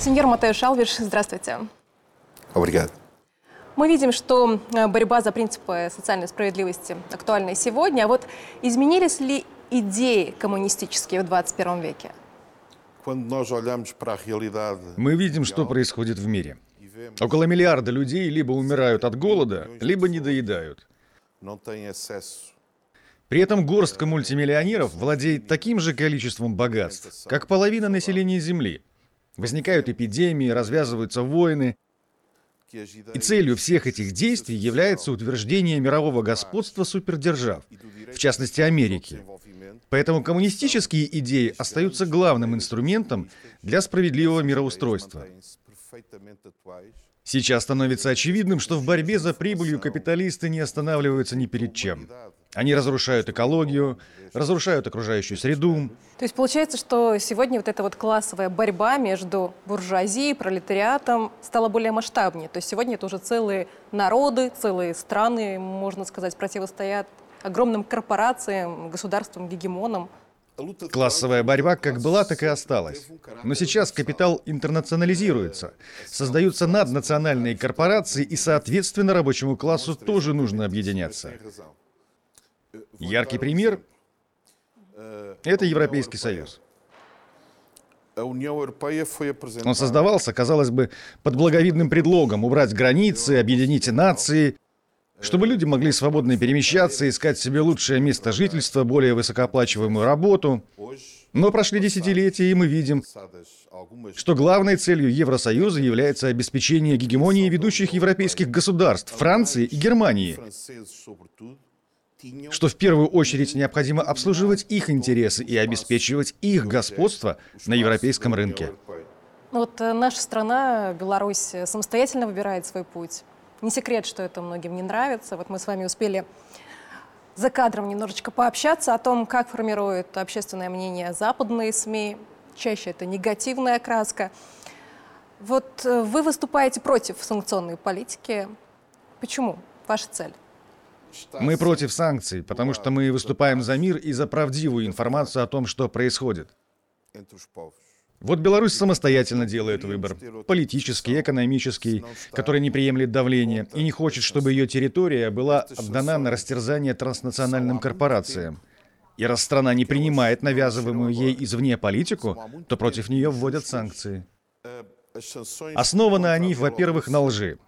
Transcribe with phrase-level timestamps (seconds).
[0.00, 1.58] Сеньор Матеуш Алвиш, здравствуйте.
[2.54, 2.92] Obrigado.
[3.74, 8.04] Мы видим, что э, борьба за принципы социальной справедливости актуальна и сегодня.
[8.04, 8.26] А вот
[8.62, 12.12] изменились ли идеи коммунистические в 21 веке?
[14.96, 16.58] Мы видим, что происходит в мире.
[17.20, 20.86] Около миллиарда людей либо умирают от голода, либо не доедают.
[21.40, 22.52] não tem acesso
[23.28, 28.82] При этом горстка мультимиллионеров владеет таким же количеством богатств, как половина населения Земли.
[29.38, 31.76] Возникают эпидемии, развязываются войны,
[32.72, 37.64] и целью всех этих действий является утверждение мирового господства супердержав,
[38.12, 39.20] в частности Америки.
[39.88, 43.30] Поэтому коммунистические идеи остаются главным инструментом
[43.62, 45.26] для справедливого мироустройства.
[47.22, 52.08] Сейчас становится очевидным, что в борьбе за прибылью капиталисты не останавливаются ни перед чем.
[52.54, 53.98] Они разрушают экологию,
[54.32, 55.90] разрушают окружающую среду.
[56.16, 61.92] То есть получается, что сегодня вот эта вот классовая борьба между буржуазией, пролетариатом стала более
[61.92, 62.48] масштабнее.
[62.48, 67.06] То есть сегодня это уже целые народы, целые страны, можно сказать, противостоят
[67.42, 70.08] огромным корпорациям, государствам, гегемонам.
[70.90, 73.06] Классовая борьба как была, так и осталась.
[73.44, 75.74] Но сейчас капитал интернационализируется.
[76.06, 81.30] Создаются наднациональные корпорации, и, соответственно, рабочему классу тоже нужно объединяться.
[82.98, 83.80] Яркий пример—
[85.44, 86.60] это Европейский Союз.
[89.64, 90.90] Он создавался, казалось бы,
[91.22, 94.56] под благовидным предлогом убрать границы, объединить нации,
[95.20, 100.62] чтобы люди могли свободно перемещаться, искать себе лучшее место жительства, более высокооплачиваемую работу.
[101.32, 103.04] Но прошли десятилетия, и мы видим,
[104.16, 110.38] что главной целью Евросоюза является обеспечение гегемонии ведущих европейских государств Франции и Германии,
[112.50, 118.72] что в первую очередь необходимо обслуживать их интересы и обеспечивать их господство на европейском рынке.
[119.50, 123.22] Вот э, наша страна, Беларусь, э, самостоятельно выбирает свой путь.
[123.62, 125.36] Не секрет, что это многим не нравится.
[125.36, 126.26] Вот мы с вами успели
[127.34, 132.16] за кадром немножечко пообщаться о том, как формирует общественное мнение западные СМИ.
[132.56, 134.30] Чаще это негативная окраска.
[135.40, 138.48] Вот э, вы выступаете против санкционной политики.
[139.20, 139.58] Почему?
[139.86, 140.34] Ваша цель?
[141.40, 145.66] Мы против санкций, потому что мы выступаем за мир и за правдивую информацию о том,
[145.66, 146.48] что происходит.
[148.20, 150.16] Вот Беларусь самостоятельно делает выбор.
[150.46, 156.30] Политический, экономический, который не приемлет давления и не хочет, чтобы ее территория была отдана на
[156.30, 158.60] растерзание транснациональным корпорациям.
[159.16, 162.36] И раз страна не принимает навязываемую ей извне политику,
[162.68, 164.24] то против нее вводят санкции.
[165.14, 167.58] As sanções Основаны они, во-первых, на лжи.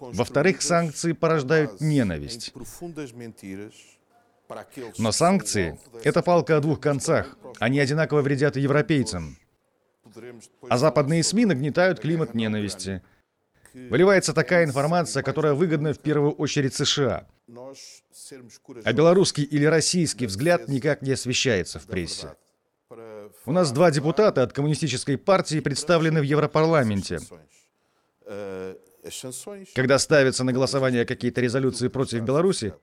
[0.00, 2.52] Во-вторых, санкции порождают ненависть.
[4.98, 7.36] Но санкции это палка о двух концах.
[7.58, 9.36] Они одинаково вредят и европейцам.
[10.68, 13.02] А западные СМИ нагнетают климат ненависти.
[13.74, 17.26] Выливается такая информация, которая выгодна в первую очередь США.
[18.84, 22.34] А белорусский или российский взгляд никак не освещается в прессе.
[23.44, 27.20] У нас два депутата от коммунистической партии представлены в Европарламенте.
[29.74, 32.74] Когда ставятся на голосование какие-то резолюции против Беларуси,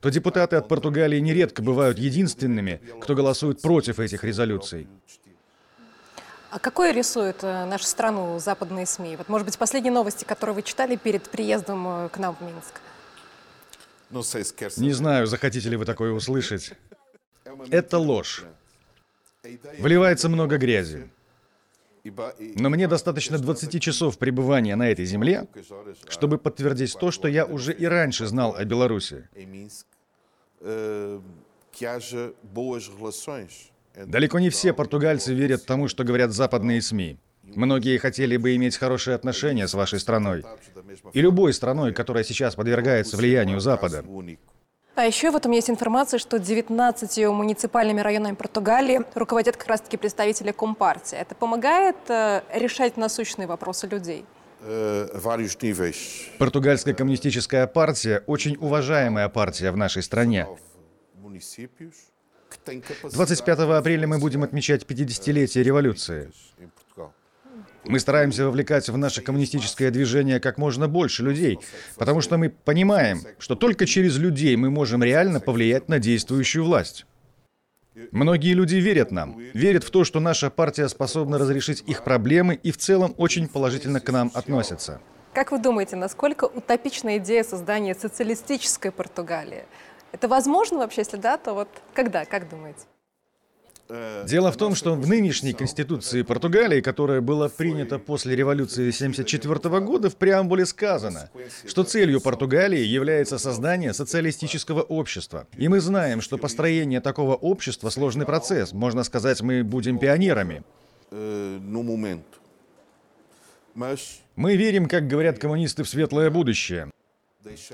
[0.00, 4.88] то депутаты от Португалии нередко бывают единственными, кто голосует против этих резолюций.
[6.50, 9.16] А какой рисует э, нашу страну западные СМИ?
[9.16, 12.80] Вот, может быть, последние новости, которые вы читали перед приездом э, к нам в Минск?
[14.10, 16.72] quer Не знаю, захотите ли вы такое услышать.
[17.70, 18.44] Это ложь.
[19.78, 21.08] Вливается много грязи.
[22.04, 25.46] Но мне достаточно 20 часов пребывания на этой земле,
[26.08, 29.28] чтобы подтвердить то, что я уже и раньше знал о Беларуси.
[33.94, 37.18] Далеко не все португальцы верят тому, что говорят западные СМИ.
[37.44, 40.44] Многие хотели бы иметь хорошие отношения с вашей страной
[41.12, 44.04] и любой страной, которая сейчас подвергается влиянию Запада.
[44.94, 50.52] А еще в этом есть информация, что 19 муниципальными районами Португалии руководят как раз-таки представители
[50.52, 51.16] Компартии.
[51.16, 54.26] Это помогает э, решать насущные вопросы людей?
[54.62, 55.96] Níveis
[56.38, 60.46] Португальская коммунистическая партия очень уважаемая партия в нашей стране.
[60.48, 60.60] nove
[61.20, 62.12] municípios
[62.50, 66.30] que têm capacidade 25 апреля мы будем отмечать 50-летие революции.
[67.84, 71.58] Мы стараемся вовлекать в наше коммунистическое движение как можно больше людей,
[71.96, 77.06] потому что мы понимаем, что только через людей мы можем реально повлиять на действующую власть.
[78.10, 82.70] Многие люди верят нам, верят в то, что наша партия способна разрешить их проблемы и
[82.70, 85.00] в целом очень положительно к нам относятся.
[85.34, 89.64] Как вы думаете, насколько утопична идея создания социалистической Португалии?
[90.12, 92.80] Это возможно вообще, если да, то вот когда, как думаете?
[94.24, 100.08] Дело в том, что в нынешней Конституции Португалии, которая была принята после революции 1974 года,
[100.08, 101.28] в преамбуле сказано,
[101.66, 105.46] что целью Португалии является создание социалистического общества.
[105.58, 108.72] И мы знаем, что построение такого общества— сложный процесс.
[108.72, 110.62] Можно сказать, мы будем пионерами.
[114.36, 116.90] Мы верим, как говорят коммунисты, в светлое будущее.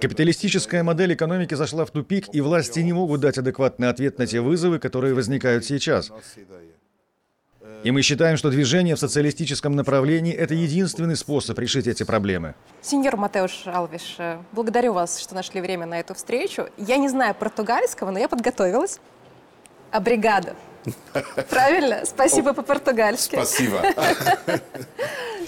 [0.01, 4.41] Капиталистическая модель экономики зашла в тупик, и власти не могут дать адекватный ответ на те
[4.41, 6.11] вызовы, которые возникают сейчас.
[7.85, 12.55] И мы считаем, что движение в социалистическом направлении— это единственный способ решить эти проблемы.
[12.83, 16.69] Сеньор Матеуш Алвиш, э, благодарю вас, что нашли время на эту встречу.
[16.77, 18.99] Я не знаю португальского, но я подготовилась.
[19.93, 20.57] Обригада.
[21.51, 22.05] Правильно?
[22.05, 23.37] Спасибо по-португальски.
[23.37, 24.61] Passiva.